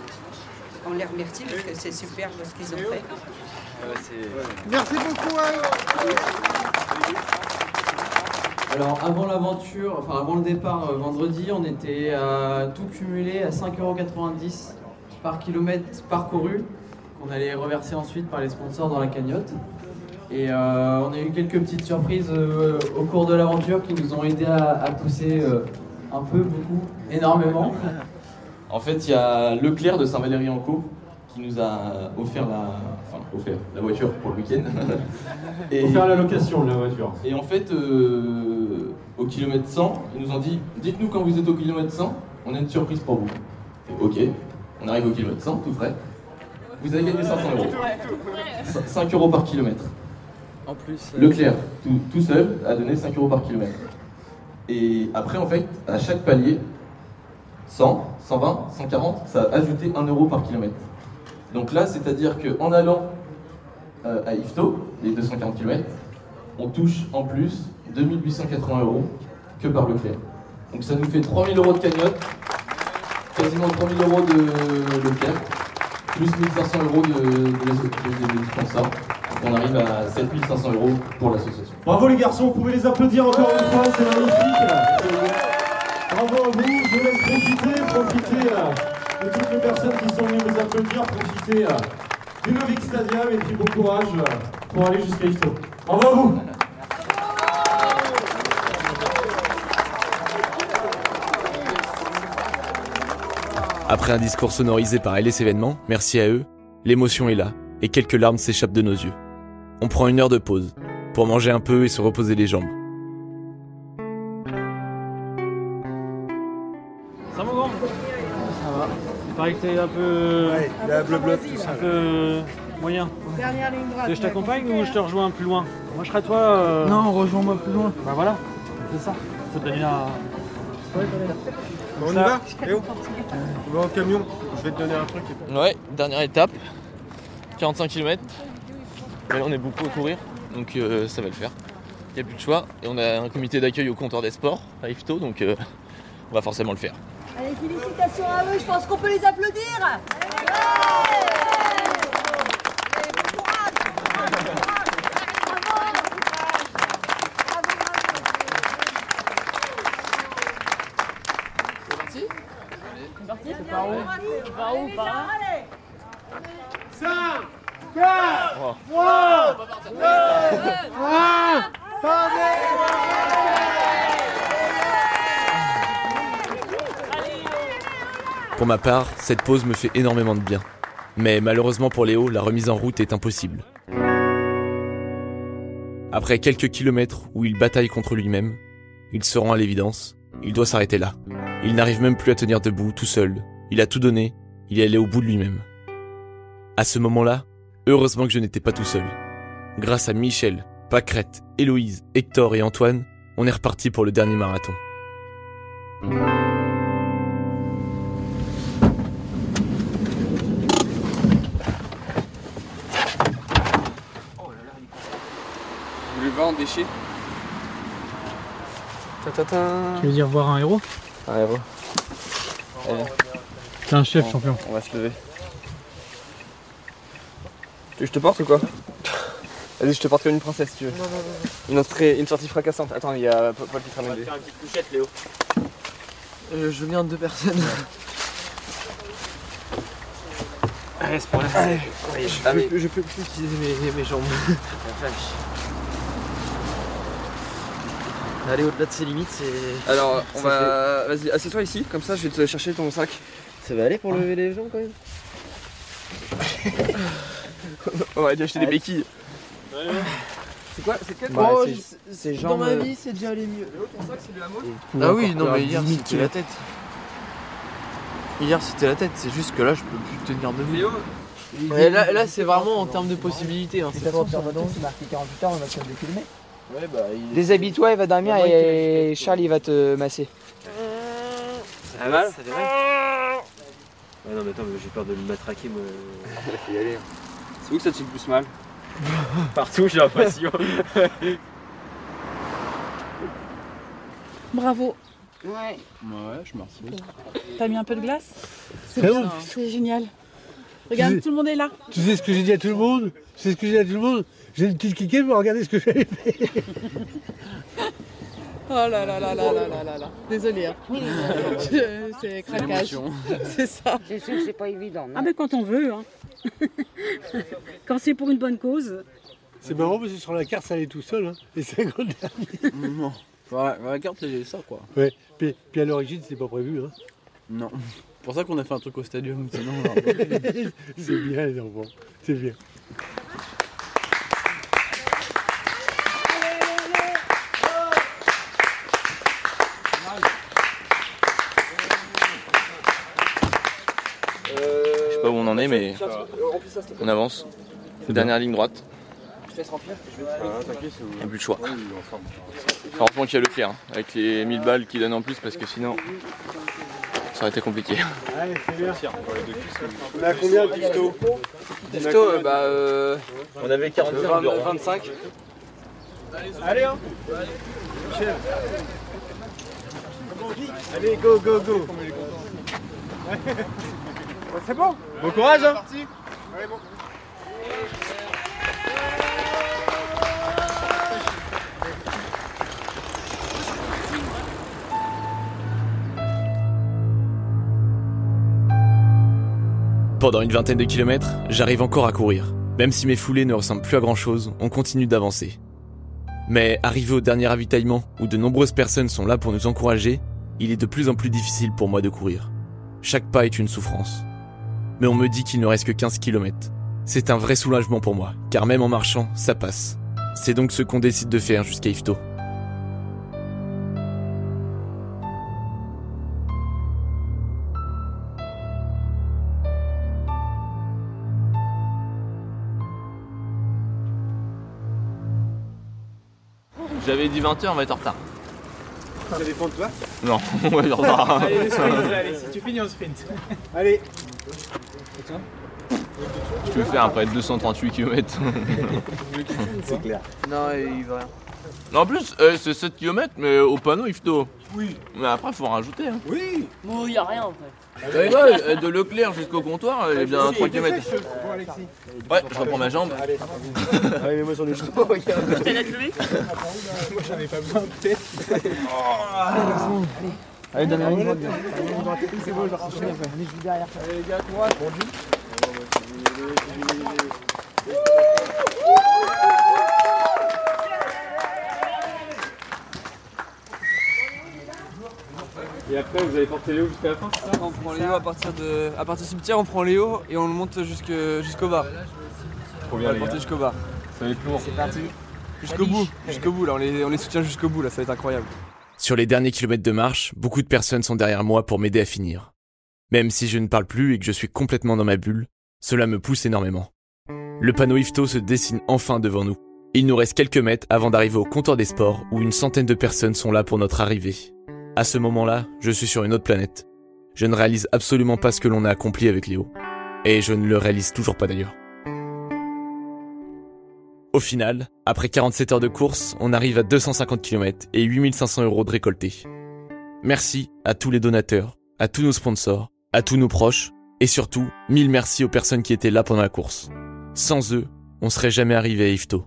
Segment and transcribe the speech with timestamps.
[0.86, 3.02] On les remercie parce que c'est superbe ce qu'ils ont fait.
[4.70, 6.14] Merci beaucoup à eux.
[8.74, 13.50] Alors avant l'aventure, enfin avant le départ euh, vendredi, on était à tout cumulé à
[13.50, 14.72] 5,90€
[15.22, 16.64] par kilomètre parcouru
[17.24, 19.52] qu'on allait reverser ensuite par les sponsors dans la cagnotte.
[20.30, 24.14] Et euh, on a eu quelques petites surprises euh, au cours de l'aventure qui nous
[24.14, 25.60] ont aidé à, à pousser euh,
[26.12, 27.72] un peu, beaucoup, énormément.
[28.70, 30.82] En fait, il y a Leclerc de Saint-Valéry-en-Caux
[31.28, 32.70] qui nous a offert la,
[33.06, 34.62] enfin, offert la voiture pour le week-end.
[35.70, 37.12] Et- faire la location de la voiture.
[37.24, 41.48] Et en fait, euh, au kilomètre 100, ils nous ont dit Dites-nous quand vous êtes
[41.48, 42.12] au kilomètre 100,
[42.46, 43.28] on a une surprise pour vous.
[43.88, 44.18] Et ok,
[44.82, 45.94] on arrive au kilomètre 100, tout frais.
[46.84, 47.66] Vous avez gagné 500 euros.
[48.86, 49.84] 5 euros par kilomètre.
[50.66, 51.12] En plus.
[51.14, 53.78] euh, Leclerc, tout, tout seul, a donné 5 euros par kilomètre.
[54.68, 56.58] Et après, en fait, à chaque palier,
[57.68, 60.74] 100, 120, 140, ça a ajouté 1 euro par kilomètre.
[61.54, 63.02] Donc là, c'est-à-dire qu'en allant
[64.04, 65.84] euh, à Ifto, les 240 km,
[66.58, 67.62] on touche en plus
[67.94, 69.04] 2880 euros
[69.60, 70.18] que par Leclerc.
[70.72, 72.16] Donc ça nous fait 3000 euros de cagnotte,
[73.36, 75.34] quasiment 3000 euros de Leclerc,
[76.14, 77.74] plus 1500 euros de, de.
[78.72, 78.92] Donc
[79.44, 81.74] on arrive à 7500 euros pour l'association.
[81.84, 85.34] Bravo les garçons, vous pouvez les applaudir encore une fois, c'est magnifique.
[86.10, 90.24] Bravo à vous, je vous laisse profiter, profiter euh, de toutes les personnes qui sont
[90.24, 91.76] venues nous applaudir, profiter euh,
[92.44, 94.24] du Novik Stadium et puis bon courage euh,
[94.72, 95.54] pour aller jusqu'à Ifto.
[95.86, 96.40] Bravo à vous
[103.94, 106.44] Après un discours sonorisé par LS événements, merci à eux,
[106.84, 109.12] l'émotion est là et quelques larmes s'échappent de nos yeux.
[109.80, 110.74] On prend une heure de pause
[111.12, 112.64] pour manger un peu et se reposer les jambes.
[117.36, 117.68] Ça va grand?
[117.68, 118.88] Ça va.
[119.28, 120.48] Il paraît que t'es un peu.
[120.50, 121.70] Ouais, la bleu-bleu, tout ça.
[121.70, 122.40] Un peu euh,
[122.80, 123.08] moyen.
[123.36, 124.10] Dernière ligne droite.
[124.12, 125.64] Je t'accompagne ou je te rejoins plus loin?
[125.94, 126.36] Moi je serai toi.
[126.38, 127.92] euh, Non, rejoins-moi plus loin.
[128.04, 128.36] Bah voilà.
[128.92, 129.14] C'est ça.
[129.52, 130.06] Faut te donner un.
[132.04, 132.40] On y va?
[132.66, 134.24] On en camion,
[134.56, 135.22] je vais te donner un truc.
[135.50, 136.50] Ouais, dernière étape.
[137.58, 138.22] 45 km.
[139.30, 140.18] Mais là, on est beaucoup à courir,
[140.54, 141.50] donc euh, ça va le faire.
[142.10, 142.66] Il n'y a plus de choix.
[142.82, 145.56] Et on a un comité d'accueil au comptoir des sports à Ifto, donc euh,
[146.30, 146.94] on va forcément le faire.
[147.38, 150.00] Allez, félicitations à eux, je pense qu'on peut les applaudir
[163.34, 163.94] parti C'est par où
[164.56, 165.26] Par où Par là
[166.92, 167.08] 5,
[167.94, 169.56] 4, 3,
[169.90, 171.70] 2, 1,
[178.56, 180.60] Pour ma part, cette pause me fait énormément de bien.
[181.16, 183.64] Mais malheureusement pour Léo, la remise en route est impossible.
[186.12, 188.56] Après quelques kilomètres où il bataille contre lui-même,
[189.12, 191.14] il se rend à l'évidence, il doit s'arrêter là.
[191.64, 193.42] Il n'arrive même plus à tenir debout tout seul.
[193.72, 194.32] Il a tout donné,
[194.70, 195.60] il est allé au bout de lui-même.
[196.76, 197.44] À ce moment-là,
[197.88, 199.04] heureusement que je n'étais pas tout seul.
[199.78, 203.04] Grâce à Michel, Pâquerette, Héloïse, Hector et Antoine,
[203.36, 204.72] on est reparti pour le dernier marathon.
[220.00, 220.80] Tu veux dire voir un héros?
[221.28, 221.58] Un héros.
[223.88, 224.56] T'es un chef, On- champion.
[224.68, 225.10] On va se lever.
[227.96, 228.60] Tu veux que je te porte ou quoi?
[229.80, 230.92] Vas-y, je te porte comme une princesse si tu veux.
[231.68, 232.92] Une, entrée, une sortie fracassante.
[232.92, 234.22] Attends, il y a Paul qui te ramène des.
[234.22, 235.06] petite couchette, Léo.
[236.54, 237.60] Euh, je viens de deux personnes.
[241.00, 241.80] Allez, c'est pour la Allez,
[242.28, 244.22] je, peux, plus- je peux plus utiliser mes, mes jambes.
[248.50, 249.90] Aller au-delà de ses limites, c'est.
[249.90, 251.06] Alors, on va.
[251.08, 253.08] Vas-y, assieds-toi ici, comme ça je vais te chercher ton sac.
[253.66, 254.90] Ça va aller pour lever les jambes quand même
[258.16, 259.04] On va déjà acheter des béquilles.
[260.76, 261.64] C'est quoi C'est quel Bah, Oh,
[262.12, 263.66] c'est- Dans ma euh, vie, c'est déjà allé mieux.
[263.74, 264.64] Léo, ton sac, c'est de la mode
[265.00, 266.44] Ah oui, non, mais hier c'était la tête.
[268.40, 270.74] Hier c'était la tête, c'est juste que là je peux plus tenir debout.
[270.74, 270.90] Léo
[271.78, 273.80] Et là, là c'est vraiment en termes de possibilités.
[273.80, 276.26] Hein, c'est marqué 48 heures, on va se le kilomètres.
[276.72, 277.34] Ouais, bah, il...
[277.34, 280.28] Déshabille-toi, il va dormir Ouais, et Charles il va te masser.
[281.98, 282.54] Ça va Ça va
[284.26, 285.82] Ouais, non, mais attends, mais j'ai peur de me matraquer, moi.
[286.66, 286.96] Faut y aller.
[287.68, 288.44] C'est où que ça te fait le plus mal
[289.54, 290.50] Partout, j'ai l'impression.
[294.54, 294.96] Bravo.
[295.44, 295.76] Ouais.
[296.04, 296.80] Ouais, je merci.
[297.58, 298.30] T'as mis un peu de glace
[298.88, 299.26] C'est ouf.
[299.26, 299.30] hein.
[299.40, 300.04] C'est génial.
[300.90, 301.70] Regarde, Tu- tout le monde est là.
[301.90, 303.10] Tu sais ce que j'ai dit à tout le monde?
[303.36, 304.24] Tu sais ce que j'ai dit à tout le monde?
[304.54, 306.50] J'ai une petite kiké pour regarder ce que j'avais fait.
[308.70, 310.10] Oh là là là là là là là là.
[310.30, 310.64] Désolée.
[310.64, 310.74] Hein.
[310.90, 312.66] Je- C'est craquage.
[312.66, 313.12] l'émotion.
[313.44, 313.98] C'est ça.
[314.08, 315.06] C'est sûr que c'est pas évident.
[315.14, 316.02] Ah ben quand on veut, hein.
[317.84, 319.04] quand c'est pour une bonne cause.
[319.60, 322.74] C'est marrant parce que sur la carte ça allait tout seul, hein, les 50 derniers.
[322.88, 323.12] Non.
[323.52, 324.80] Ouais, la carte, c'est ça quoi.
[324.96, 326.82] Ouais, puis, puis à l'origine c'était pas prévu.
[326.84, 326.90] Hein.
[327.50, 327.70] Non.
[327.74, 329.72] C'est pour ça qu'on a fait un truc au stadium, sinon.
[330.96, 331.82] c'est bien les enfants,
[332.22, 332.52] c'est bien.
[345.24, 345.94] Pas où on en est, mais
[347.00, 347.46] on avance.
[348.10, 348.84] Dernière ligne droite.
[349.56, 349.62] Il
[351.16, 351.58] n'y a plus de choix.
[353.00, 355.56] Heureusement qu'il y a Leclerc, hein, avec les 1000 balles qu'il donne en plus, parce
[355.56, 355.96] que sinon,
[357.32, 357.96] ça aurait été compliqué.
[358.38, 358.92] Allez, c'est bien.
[359.02, 362.58] On combien de euh, bah.
[362.58, 363.16] Euh,
[363.62, 364.60] on avait 45 20, d'euros.
[364.62, 365.10] 25.
[366.62, 366.98] Allez, hein
[368.10, 368.34] Michel.
[370.94, 371.86] Allez, go, go, go.
[374.54, 375.74] Ouais, c'est bon Bon courage, hein
[376.56, 376.76] Allez, bon.
[390.20, 392.54] Pendant une vingtaine de kilomètres, j'arrive encore à courir.
[392.78, 395.58] Même si mes foulées ne ressemblent plus à grand chose, on continue d'avancer.
[396.48, 400.20] Mais arrivé au dernier ravitaillement, où de nombreuses personnes sont là pour nous encourager,
[400.60, 402.52] il est de plus en plus difficile pour moi de courir.
[403.02, 404.24] Chaque pas est une souffrance.
[405.00, 406.70] Mais on me dit qu'il ne reste que 15 kilomètres.
[407.04, 409.98] C'est un vrai soulagement pour moi, car même en marchant, ça passe.
[410.34, 412.16] C'est donc ce qu'on décide de faire jusqu'à Ifto.
[427.06, 428.14] J'avais dit 20h, on va être en retard.
[429.30, 429.88] Ça dépend de toi.
[430.22, 430.38] Non,
[430.72, 431.40] en aura.
[431.40, 433.24] Allez, le sprint, allez, si tu finis en sprint.
[433.74, 434.00] Allez.
[436.66, 438.38] Je peux faire après 238 km.
[439.84, 440.20] C'est clair.
[440.48, 441.28] Non, il va rien.
[441.94, 444.46] En plus, euh, c'est 7 km, mais au panneau, il faut.
[444.76, 444.96] Oui.
[445.14, 446.08] Mais après, faut en rajouter.
[446.08, 446.18] Hein.
[446.26, 446.66] Oui.
[446.82, 448.18] Bon, y a rien en fait.
[448.18, 450.96] Ouais, ouais, euh, de Leclerc jusqu'au comptoir, il est bien 3 km.
[452.28, 453.12] Ouais, je reprends ma jambe.
[453.22, 453.38] Allez,
[454.36, 455.62] mais moi j'en ai chaud, regarde.
[455.62, 458.20] T'as la Moi j'en ai pas besoin, peut-être.
[460.74, 461.38] Allez, donne la ligne droite.
[462.44, 462.96] C'est bon, je rentre.
[462.96, 463.86] Allez, je vais derrière.
[464.02, 464.72] Allez, les gars, courage.
[464.80, 465.08] Bonjour.
[475.94, 478.20] Et après, vous allez porter Léo jusqu'à la fin, c'est ça On prend Léo à
[478.20, 481.84] partir de, à partir du cimetière, on prend Léo et on le monte jusqu'au bar.
[482.88, 483.72] Trop On bien, va les le porter jusqu'au bar.
[484.18, 484.60] Ça va être lourd.
[484.64, 484.98] C'est parti.
[485.60, 488.02] Jusqu'au bout, jusqu'au bout là, on les, on les soutient jusqu'au bout là, ça va
[488.02, 488.44] être incroyable.
[488.98, 492.04] Sur les derniers kilomètres de marche, beaucoup de personnes sont derrière moi pour m'aider à
[492.04, 492.52] finir.
[493.12, 495.46] Même si je ne parle plus et que je suis complètement dans ma bulle,
[495.80, 496.90] cela me pousse énormément.
[497.60, 499.56] Le panneau IFTO se dessine enfin devant nous.
[499.94, 502.94] Il nous reste quelques mètres avant d'arriver au comptoir des sports où une centaine de
[502.94, 504.34] personnes sont là pour notre arrivée.
[504.96, 506.86] À ce moment-là, je suis sur une autre planète.
[507.34, 509.66] Je ne réalise absolument pas ce que l'on a accompli avec Léo.
[510.24, 511.74] Et je ne le réalise toujours pas d'ailleurs.
[514.32, 518.84] Au final, après 47 heures de course, on arrive à 250 km et 8500 euros
[518.84, 519.42] de récoltés.
[520.22, 524.68] Merci à tous les donateurs, à tous nos sponsors, à tous nos proches, et surtout,
[524.88, 526.88] mille merci aux personnes qui étaient là pendant la course.
[527.34, 527.86] Sans eux,
[528.22, 529.44] on serait jamais arrivé à Ifto.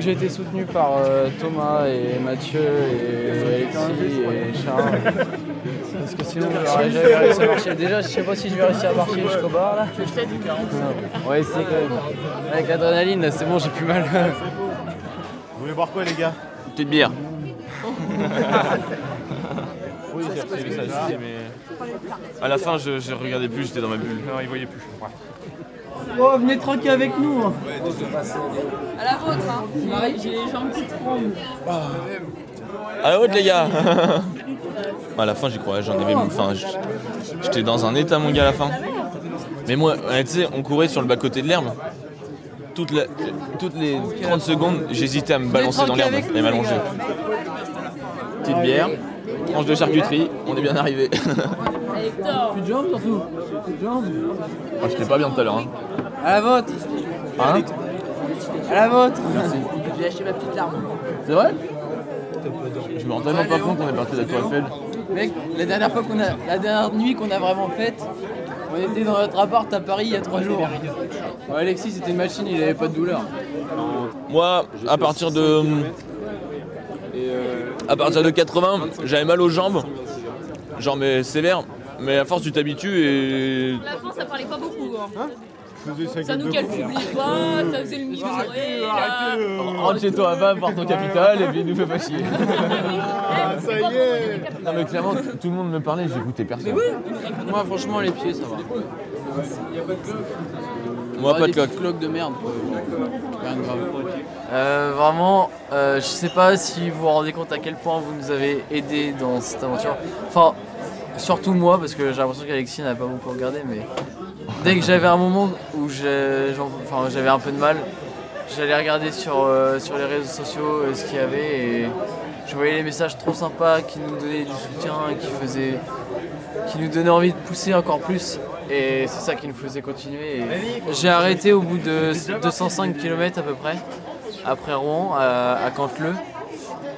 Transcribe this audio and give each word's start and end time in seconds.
J'ai 0.00 0.12
été 0.12 0.28
soutenu 0.28 0.64
par 0.64 0.98
euh, 0.98 1.28
Thomas 1.40 1.86
et 1.86 2.18
Mathieu 2.18 2.60
et 2.60 3.30
Alexis 3.30 4.20
et 4.22 4.64
Charles. 4.64 4.98
Parce 5.98 6.14
que 6.14 6.24
sinon, 6.24 6.48
j'aurais 6.52 6.90
jamais 6.90 7.14
réussi 7.14 7.42
à 7.42 7.46
marcher. 7.46 7.74
Déjà, 7.74 8.00
je 8.00 8.08
sais 8.08 8.22
pas 8.22 8.34
si 8.34 8.48
je 8.48 8.54
vais 8.54 8.64
réussir 8.64 8.90
à 8.90 8.94
marcher 8.94 9.22
jusqu'au 9.22 9.48
bar 9.48 9.76
là. 9.76 9.86
Je 9.98 10.04
t'ai 10.04 10.26
dit 10.26 10.38
40. 10.38 10.60
Ouais, 11.28 11.42
c'est 11.42 11.52
quand 11.52 11.70
même. 11.70 12.52
Avec 12.52 12.68
l'adrénaline, 12.68 13.20
là, 13.22 13.30
c'est 13.30 13.44
bon, 13.44 13.58
j'ai 13.58 13.70
plus 13.70 13.86
mal. 13.86 14.04
Vous 15.54 15.60
voulez 15.60 15.72
boire 15.72 15.90
quoi, 15.90 16.04
les 16.04 16.14
gars? 16.14 16.32
Une 16.66 16.72
petite 16.72 16.88
bière. 16.88 17.10
Oui, 20.12 20.24
j'ai 20.34 20.40
reçu 20.40 20.72
ça 20.72 20.82
aussi, 20.82 21.16
mais. 21.20 22.42
À 22.42 22.48
la 22.48 22.58
fin, 22.58 22.78
je, 22.78 22.98
je 22.98 23.14
regardais 23.14 23.48
plus, 23.48 23.68
j'étais 23.68 23.80
dans 23.80 23.88
ma 23.88 23.96
bulle. 23.96 24.18
Non, 24.26 24.40
il 24.40 24.48
voyait 24.48 24.66
plus. 24.66 24.80
Oh, 26.18 26.38
venez 26.38 26.58
tranquille 26.58 26.90
avec 26.90 27.18
nous. 27.18 27.42
hein. 27.44 27.52
À 28.98 29.04
la 29.04 29.16
vôtre, 29.18 29.38
hein. 29.48 29.64
Marie, 29.88 30.14
j'ai 30.22 30.30
les 30.30 30.36
jambes 30.52 30.70
qui 30.74 30.82
tremblent. 30.84 31.32
À 33.02 33.10
la 33.10 33.20
haute, 33.20 33.34
les 33.34 33.42
gars 33.44 33.66
À 35.18 35.26
la 35.26 35.34
fin, 35.34 35.48
j'y 35.50 35.58
croyais, 35.58 35.82
j'en 35.82 35.98
avais. 36.00 36.14
Enfin, 36.14 36.52
j'étais 37.42 37.62
dans 37.62 37.84
un 37.84 37.94
état, 37.94 38.18
mon 38.18 38.30
gars, 38.30 38.42
à 38.42 38.46
la 38.46 38.52
fin. 38.52 38.70
Mais 39.68 39.76
moi, 39.76 39.94
tu 40.20 40.26
sais, 40.26 40.48
on 40.56 40.62
courait 40.62 40.88
sur 40.88 41.00
le 41.02 41.06
bas-côté 41.06 41.42
de 41.42 41.48
l'herbe. 41.48 41.72
Toutes, 42.74 42.92
la- 42.92 43.04
toutes 43.58 43.76
les 43.76 43.98
30 44.22 44.40
secondes, 44.40 44.86
j'hésitais 44.90 45.34
à 45.34 45.38
me 45.38 45.48
balancer 45.50 45.84
dans 45.86 45.94
l'herbe 45.94 46.14
et 46.34 46.40
m'allonger. 46.42 46.76
Petite 48.42 48.60
bière, 48.62 48.88
tranche 49.52 49.66
de 49.66 49.74
charcuterie, 49.74 50.30
on 50.46 50.56
est 50.56 50.62
bien 50.62 50.76
arrivé. 50.76 51.08
Plus 51.10 52.62
de 52.62 52.66
jambes 52.66 52.86
surtout. 52.88 53.20
Plus 53.64 53.74
de 53.74 53.84
jambes. 53.84 54.04
Moi, 54.80 54.88
j'étais 54.88 55.04
pas 55.04 55.18
bien 55.18 55.28
tout 55.30 55.40
à 55.40 55.44
l'heure. 55.44 55.58
Hein. 55.58 55.64
À 56.24 56.32
la 56.32 56.40
vôtre. 56.40 56.72
Hein 57.38 57.62
À 58.70 58.74
la 58.74 58.88
vôtre. 58.88 59.20
Merci. 59.34 59.56
J'ai 59.98 60.06
acheté 60.06 60.24
ma 60.24 60.32
petite 60.32 60.54
larme. 60.54 60.82
C'est 61.26 61.32
vrai 61.32 61.54
Je 62.98 63.06
me 63.06 63.12
rends 63.12 63.20
tellement 63.20 63.44
pas 63.44 63.58
compte 63.58 63.78
qu'on 63.78 63.88
est 63.88 63.92
parti 63.92 64.12
de 64.12 64.20
la 64.20 64.24
Tour 64.24 64.38
Eiffel. 64.46 64.64
Mec, 65.12 65.32
la 65.56 65.66
dernière 65.66 65.92
fois 65.92 66.02
qu'on 66.02 66.20
a, 66.20 66.36
la 66.46 66.58
dernière 66.58 66.92
nuit 66.92 67.14
qu'on 67.14 67.30
a 67.30 67.38
vraiment 67.38 67.68
faite, 67.68 68.00
on 68.72 68.92
était 68.92 69.02
dans 69.02 69.18
notre 69.18 69.38
appart 69.38 69.72
à 69.72 69.80
Paris 69.80 70.06
il 70.06 70.12
y 70.12 70.16
a 70.16 70.20
trois 70.20 70.42
jours. 70.42 70.68
Alexis, 71.54 71.92
c'était 71.92 72.10
une 72.10 72.16
machine, 72.16 72.46
il 72.46 72.62
avait 72.62 72.74
pas 72.74 72.88
de 72.88 72.94
douleur. 72.94 73.22
Moi, 74.28 74.64
à 74.86 74.98
partir 74.98 75.30
de. 75.30 75.62
À 77.88 77.96
partir 77.96 78.22
de 78.22 78.30
80, 78.30 78.80
j'avais 79.04 79.24
mal 79.24 79.40
aux 79.40 79.48
jambes. 79.48 79.82
Genre, 80.78 80.96
mais 80.96 81.22
sévère. 81.22 81.64
Mais 81.98 82.16
à 82.16 82.24
force, 82.24 82.42
tu 82.42 82.52
t'habitues 82.52 83.04
et. 83.04 83.72
La 83.84 83.98
fin, 83.98 84.12
ça 84.16 84.24
parlait 84.24 84.44
pas 84.44 84.56
beaucoup. 84.56 84.96
Hein. 85.18 85.28
Ça 86.24 86.36
nous 86.36 86.50
calculait 86.50 86.84
pas, 87.16 87.72
ça 87.72 87.78
faisait 87.80 87.98
le 87.98 88.04
milieu 88.04 88.26
là. 88.26 89.36
Rentre 89.78 90.00
chez 90.00 90.12
toi, 90.12 90.34
va 90.34 90.54
voir 90.54 90.74
ton 90.74 90.84
capital 90.84 91.40
et 91.42 91.46
puis 91.46 91.64
nous 91.64 91.74
fais 91.74 91.86
pas 91.86 91.98
chier. 91.98 92.18
Ah, 93.32 93.54
ça 93.58 93.72
y 93.72 93.94
est 93.94 94.64
Non, 94.64 94.72
mais 94.74 94.84
clairement, 94.84 95.14
tout 95.14 95.48
le 95.48 95.54
monde 95.54 95.70
me 95.70 95.80
parlait, 95.80 96.06
j'écoutais 96.12 96.44
personne. 96.44 96.74
Moi, 97.48 97.64
franchement, 97.64 98.00
les 98.00 98.10
pieds, 98.10 98.34
ça 98.34 98.42
va. 98.42 98.56
Moi, 101.18 101.34
pas 101.34 101.40
de 101.40 101.46
des 101.46 101.52
coque. 101.52 101.66
petites 101.68 101.80
cloques 101.80 101.98
de 101.98 102.08
merde. 102.08 102.34
Rien 103.42 103.56
de 103.56 103.62
grave. 103.62 103.78
Euh, 104.52 104.92
vraiment, 104.96 105.50
euh, 105.72 105.96
je 105.96 106.00
sais 106.06 106.28
pas 106.28 106.56
si 106.56 106.90
vous 106.90 107.00
vous 107.02 107.08
rendez 107.08 107.32
compte 107.32 107.52
à 107.52 107.58
quel 107.58 107.76
point 107.76 108.00
vous 108.00 108.12
nous 108.14 108.30
avez 108.30 108.64
aidés 108.70 109.14
dans 109.18 109.40
cette 109.40 109.62
aventure. 109.62 109.96
Enfin, 110.28 110.54
surtout 111.20 111.52
moi, 111.52 111.78
parce 111.78 111.94
que 111.94 112.12
j'ai 112.12 112.18
l'impression 112.18 112.44
qu'Alexis 112.46 112.82
n'a 112.82 112.94
pas 112.94 113.04
beaucoup 113.06 113.30
regardé, 113.30 113.60
mais 113.68 113.80
dès 114.64 114.76
que 114.76 114.84
j'avais 114.84 115.06
un 115.06 115.16
moment 115.16 115.50
où 115.74 115.88
j'avais 115.88 117.28
un 117.28 117.38
peu 117.38 117.52
de 117.52 117.58
mal, 117.58 117.76
j'allais 118.56 118.76
regarder 118.76 119.12
sur, 119.12 119.44
euh, 119.44 119.78
sur 119.78 119.96
les 119.96 120.04
réseaux 120.04 120.44
sociaux 120.44 120.82
euh, 120.82 120.94
ce 120.94 121.04
qu'il 121.04 121.16
y 121.16 121.20
avait 121.20 121.58
et 121.58 121.86
je 122.48 122.56
voyais 122.56 122.74
les 122.74 122.82
messages 122.82 123.16
trop 123.16 123.32
sympas 123.32 123.80
qui 123.82 124.00
nous 124.00 124.16
donnaient 124.16 124.44
du 124.44 124.50
soutien 124.50 124.92
qui 125.20 125.28
faisaient 125.40 125.78
qui 126.72 126.78
nous 126.78 126.88
donnaient 126.88 127.10
envie 127.10 127.32
de 127.32 127.38
pousser 127.38 127.74
encore 127.74 128.00
plus 128.00 128.40
et 128.70 129.06
c'est 129.06 129.20
ça 129.20 129.34
qui 129.34 129.46
nous 129.48 129.54
faisait 129.54 129.82
continuer. 129.82 130.42
J'ai 130.92 131.08
arrêté 131.08 131.52
au 131.52 131.60
bout 131.60 131.78
de 131.78 132.12
205 132.40 132.96
km 132.96 133.38
à 133.38 133.42
peu 133.42 133.54
près, 133.54 133.76
après 134.44 134.74
Rouen, 134.74 135.14
à, 135.16 135.58
à 135.64 135.70
Canteleu. 135.70 136.14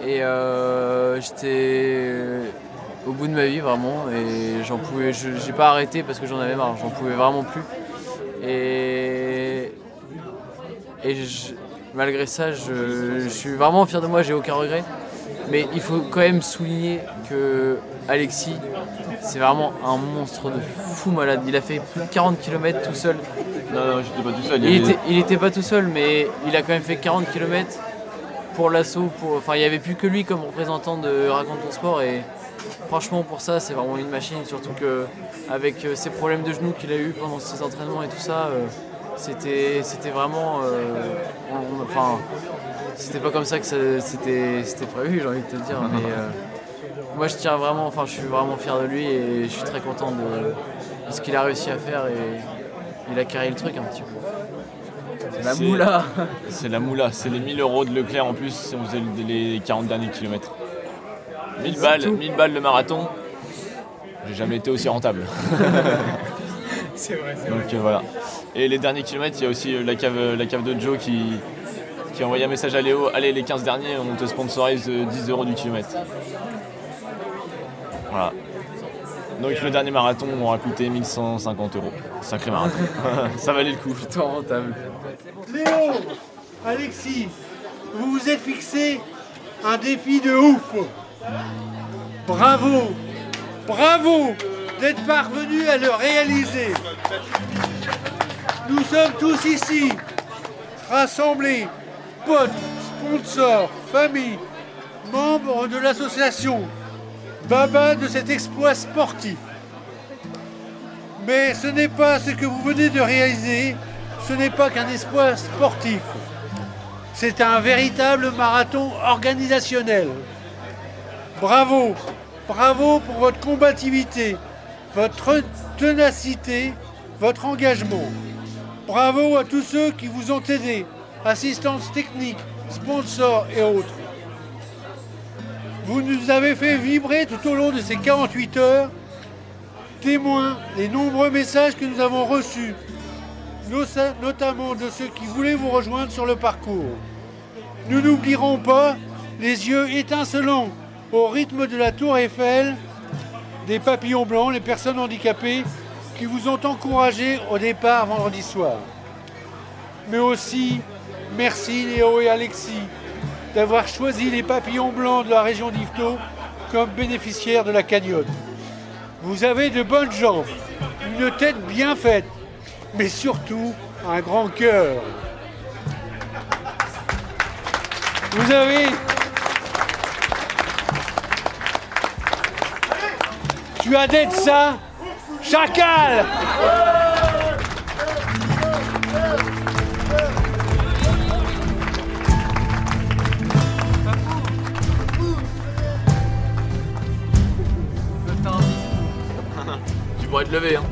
Et 0.05 0.23
euh, 0.23 1.21
j'étais 1.21 2.41
au 3.07 3.13
bout 3.13 3.27
de 3.27 3.33
ma 3.33 3.47
vie 3.47 3.61
vraiment 3.61 4.07
et 4.11 4.63
j'en 4.65 4.79
pouvais, 4.79 5.13
je- 5.13 5.37
j'ai 5.45 5.53
pas 5.53 5.71
arrêté 5.71 6.03
parce 6.03 6.19
que 6.21 6.27
j'en 6.27 6.39
avais 6.39 6.55
marre, 6.57 6.77
j'en 6.81 6.89
pouvais 6.91 7.15
vraiment 7.15 7.43
plus. 7.43 7.63
Et, 8.45 9.73
et 11.05 11.15
je- 11.15 11.55
malgré 11.95 12.27
ça, 12.27 12.53
je, 12.53 13.21
je 13.21 13.29
suis 13.29 13.55
vraiment 13.55 13.87
fier 13.87 14.01
de 14.01 14.07
moi, 14.07 14.23
j'ai 14.23 14.33
aucun 14.33 14.55
regret. 14.55 14.85
Mais 15.51 15.67
il 15.75 15.81
faut 15.81 15.99
quand 16.11 16.21
même 16.21 16.41
souligner 16.43 17.01
que 17.29 17.77
Alexis, 18.09 18.55
c'est 19.21 19.39
vraiment 19.39 19.73
un 19.85 19.97
monstre 19.97 20.51
de 20.51 20.61
fou 20.95 21.11
malade. 21.11 21.43
Il 21.47 21.57
a 21.57 21.61
fait 21.61 21.81
plus 21.93 22.01
de 22.03 22.07
40 22.07 22.41
km 22.41 22.81
tout 22.89 22.95
seul. 22.95 23.17
Non, 23.75 23.81
non, 23.97 24.03
j'étais 24.03 24.23
pas 24.23 24.33
tout 24.37 24.43
seul. 24.49 24.63
Il, 24.63 24.67
avait- 24.67 24.77
était, 24.93 24.99
il 25.09 25.19
était 25.19 25.37
pas 25.37 25.51
tout 25.51 25.63
seul, 25.63 25.87
mais 25.89 26.29
il 26.47 26.55
a 26.57 26.61
quand 26.63 26.69
même 26.69 26.83
fait 26.83 26.97
40 26.97 27.31
km 27.33 27.67
pour 28.55 28.71
l'assaut. 28.71 29.11
Pour... 29.21 29.37
Enfin, 29.37 29.57
il 29.57 29.59
n'y 29.59 29.65
avait 29.65 29.79
plus 29.81 29.95
que 29.97 30.07
lui 30.07 30.25
comme 30.25 30.41
représentant 30.43 30.97
de 30.97 31.29
Raconte 31.29 31.61
ton 31.65 31.73
sport. 31.73 32.03
Et 32.03 32.23
franchement, 32.89 33.23
pour 33.23 33.41
ça, 33.41 33.61
c'est 33.61 33.75
vraiment 33.75 33.97
une 33.97 34.09
machine. 34.09 34.39
Surtout 34.45 34.73
que 34.79 35.07
avec 35.51 35.85
euh, 35.85 35.95
ses 35.95 36.11
problèmes 36.11 36.43
de 36.43 36.53
genoux 36.53 36.73
qu'il 36.79 36.93
a 36.93 36.97
eu 36.97 37.11
pendant 37.19 37.39
ses 37.39 37.63
entraînements 37.63 38.03
et 38.03 38.09
tout 38.09 38.19
ça, 38.19 38.49
euh, 38.51 38.67
c'était, 39.17 39.81
c'était 39.83 40.11
vraiment. 40.11 40.61
euh, 40.65 40.95
on- 41.53 41.83
Enfin, 41.83 42.19
c'était 42.97 43.19
pas 43.19 43.31
comme 43.31 43.45
ça 43.45 43.59
que 43.59 43.67
ça- 43.67 44.01
c'était, 44.01 44.63
c'était 44.65 44.87
prévu, 44.87 45.21
j'ai 45.21 45.29
envie 45.29 45.43
de 45.43 45.47
te 45.47 45.57
dire. 45.57 45.77
Mais 45.93 46.11
euh, 46.11 46.29
moi, 47.17 47.29
je 47.29 47.35
tiens 47.37 47.57
vraiment. 47.57 47.87
Enfin, 47.87 48.05
je 48.07 48.13
suis 48.13 48.23
vraiment 48.27 48.57
fier 48.57 48.79
de 48.81 48.87
lui 48.87 49.05
et 49.05 49.45
je 49.45 49.49
suis 49.51 49.63
très 49.65 49.81
content 49.81 50.11
de, 50.13 51.09
de 51.09 51.13
ce 51.13 51.21
qu'il 51.21 51.35
a 51.37 51.43
réussi 51.43 51.71
à 51.71 51.77
faire. 51.79 52.07
Et 52.07 52.41
il 53.13 53.19
a 53.19 53.25
carré 53.25 53.49
le 53.51 53.57
truc 53.57 53.77
un 53.77 53.83
petit 53.83 54.03
peu. 54.03 54.09
C'est 55.33 55.43
la 55.45 55.55
moula. 55.67 56.05
C'est 56.49 56.69
la 56.69 56.81
moula, 56.81 57.13
c'est 57.13 57.29
les 57.29 57.41
1000 57.41 57.61
euros 57.61 57.85
de 57.85 57.93
Leclerc 57.93 58.25
en 58.27 58.33
plus 58.35 58.55
si 58.55 58.75
on 58.77 58.85
faisait 58.85 59.01
le- 59.01 59.23
les 59.27 59.61
40 59.65 59.87
derniers 59.87 60.09
kilomètres. 60.09 60.53
1000 61.61 61.81
balles, 61.81 62.11
1000 62.11 62.37
balles 62.37 62.53
le 62.53 62.61
marathon. 62.61 63.09
J'ai 64.29 64.35
jamais 64.35 64.57
été 64.57 64.71
aussi 64.71 64.89
rentable. 64.89 65.23
C'est 66.95 67.15
vrai, 67.17 67.35
c'est 67.37 67.51
Donc 67.51 67.63
vrai. 67.65 67.75
euh, 67.75 67.81
voilà. 67.81 68.03
Et 68.55 68.69
les 68.69 68.79
derniers 68.79 69.03
kilomètres, 69.03 69.37
il 69.41 69.45
y 69.45 69.47
a 69.47 69.51
aussi 69.51 69.75
euh, 69.75 69.83
la 69.83 69.97
cave, 69.97 70.37
la 70.39 70.47
cave 70.47 70.63
de 70.63 70.79
Joe 70.79 70.99
qui, 70.99 71.33
qui 72.15 72.23
a 72.23 72.27
envoyé 72.27 72.45
un 72.45 72.49
message 72.49 72.75
à 72.77 72.81
Léo. 72.83 73.09
Allez, 73.13 73.33
les 73.33 73.43
15 73.43 73.65
derniers, 73.65 73.97
on 73.99 74.15
te 74.15 74.25
sponsorise 74.27 74.89
euh, 74.89 75.05
10 75.07 75.31
euros 75.31 75.45
du 75.45 75.55
kilomètre. 75.55 75.89
Voilà. 78.11 78.33
Donc 79.41 79.61
le 79.61 79.71
dernier 79.71 79.91
marathon 79.91 80.27
m'aura 80.39 80.59
coûté 80.59 80.89
1150 80.89 81.77
euros. 81.77 81.93
Sacré 82.21 82.51
marathon. 82.53 82.79
Ça 83.39 83.53
valait 83.53 83.71
le 83.71 83.77
coup. 83.79 83.91
Plutôt 83.95 84.23
rentable. 84.23 84.75
Léo, 85.53 85.65
Alexis, 86.65 87.27
vous 87.95 88.13
vous 88.13 88.29
êtes 88.31 88.41
fixé 88.41 89.01
un 89.65 89.77
défi 89.79 90.21
de 90.21 90.33
ouf. 90.35 90.75
Bravo, 92.27 92.95
bravo 93.67 94.35
d'être 94.81 95.05
parvenu 95.07 95.69
à 95.69 95.77
le 95.77 95.91
réaliser. 95.91 96.73
Nous 98.69 98.83
sommes 98.85 99.13
tous 99.19 99.45
ici, 99.45 99.93
rassemblés, 100.91 101.67
potes, 102.27 102.51
sponsors, 102.87 103.71
familles, 103.93 104.39
membres 105.13 105.67
de 105.67 105.79
l'association, 105.79 106.63
Baba 107.49 107.97
de 107.97 108.07
cet 108.09 108.31
exploit 108.31 108.75
sportif. 108.75 109.37
Mais 111.27 111.55
ce 111.55 111.67
n'est 111.67 111.89
pas 111.89 112.19
ce 112.21 112.31
que 112.31 112.47
vous 112.47 112.63
venez 112.63 112.89
de 112.89 113.01
réaliser, 113.01 113.77
ce 114.27 114.33
n'est 114.33 114.51
pas 114.51 114.71
qu'un 114.71 114.89
exploit 114.89 115.37
sportif. 115.37 116.01
C'est 117.15 117.41
un 117.41 117.61
véritable 117.61 118.31
marathon 118.31 118.93
organisationnel. 119.05 120.09
Bravo, 121.43 121.97
bravo 122.47 123.01
pour 123.01 123.17
votre 123.17 123.41
combativité, 123.41 124.37
votre 124.95 125.43
ténacité, 125.77 126.73
votre 127.19 127.47
engagement. 127.47 128.05
Bravo 128.87 129.37
à 129.37 129.43
tous 129.43 129.63
ceux 129.63 129.91
qui 129.91 130.07
vous 130.07 130.31
ont 130.31 130.39
aidé, 130.39 130.87
assistance 131.25 131.91
technique, 131.91 132.39
sponsors 132.71 133.49
et 133.57 133.61
autres. 133.61 133.93
Vous 135.87 136.01
nous 136.01 136.31
avez 136.31 136.55
fait 136.55 136.77
vibrer 136.77 137.27
tout 137.27 137.45
au 137.49 137.57
long 137.57 137.73
de 137.73 137.81
ces 137.81 137.97
48 137.97 138.57
heures, 138.59 138.91
témoins 140.01 140.59
des 140.77 140.89
nombreux 140.89 141.31
messages 141.31 141.75
que 141.75 141.85
nous 141.85 141.99
avons 141.99 142.25
reçus, 142.25 142.73
notamment 144.23 144.77
de 144.77 144.89
ceux 144.91 145.09
qui 145.09 145.27
voulaient 145.27 145.57
vous 145.57 145.71
rejoindre 145.71 146.13
sur 146.13 146.25
le 146.25 146.37
parcours. 146.37 146.97
Nous 147.89 148.01
n'oublierons 148.01 148.59
pas 148.59 148.95
les 149.41 149.69
yeux 149.69 149.91
étincelants 149.91 150.69
au 151.13 151.29
rythme 151.29 151.67
de 151.67 151.77
la 151.77 151.93
tour 151.93 152.17
Eiffel, 152.17 152.75
des 153.67 153.79
papillons 153.79 154.25
blancs, 154.25 154.53
les 154.53 154.61
personnes 154.61 154.99
handicapées 154.99 155.63
qui 156.19 156.25
vous 156.25 156.49
ont 156.49 156.59
encouragé 156.65 157.39
au 157.51 157.59
départ 157.59 158.07
vendredi 158.07 158.43
soir. 158.43 158.77
Mais 160.11 160.19
aussi, 160.19 160.81
merci 161.37 161.85
Léo 161.85 162.21
et 162.21 162.29
Alexis 162.29 162.83
d'avoir 163.55 163.87
choisi 163.87 164.31
les 164.31 164.43
papillons 164.43 164.91
blancs 164.91 165.27
de 165.27 165.31
la 165.31 165.43
région 165.43 165.71
d'Yvetot 165.71 166.19
comme 166.71 166.89
bénéficiaires 166.91 167.65
de 167.65 167.71
la 167.71 167.83
cagnotte. 167.83 168.27
Vous 169.23 169.45
avez 169.45 169.69
de 169.69 169.83
bonnes 169.83 170.11
jambes, 170.11 170.47
une 171.19 171.31
tête 171.37 171.61
bien 171.67 171.95
faite, 171.95 172.25
mais 172.95 173.09
surtout 173.09 173.75
un 174.09 174.21
grand 174.21 174.49
cœur. 174.49 175.03
Vous 178.33 178.51
avez... 178.51 178.87
Tu 183.83 183.97
as 183.97 184.07
d'être 184.07 184.31
ça? 184.31 184.79
Chacal 185.43 186.25
Tu 200.21 200.29
pourrais 200.29 200.45
te 200.45 200.53
lever, 200.53 200.77
hein. 200.77 200.83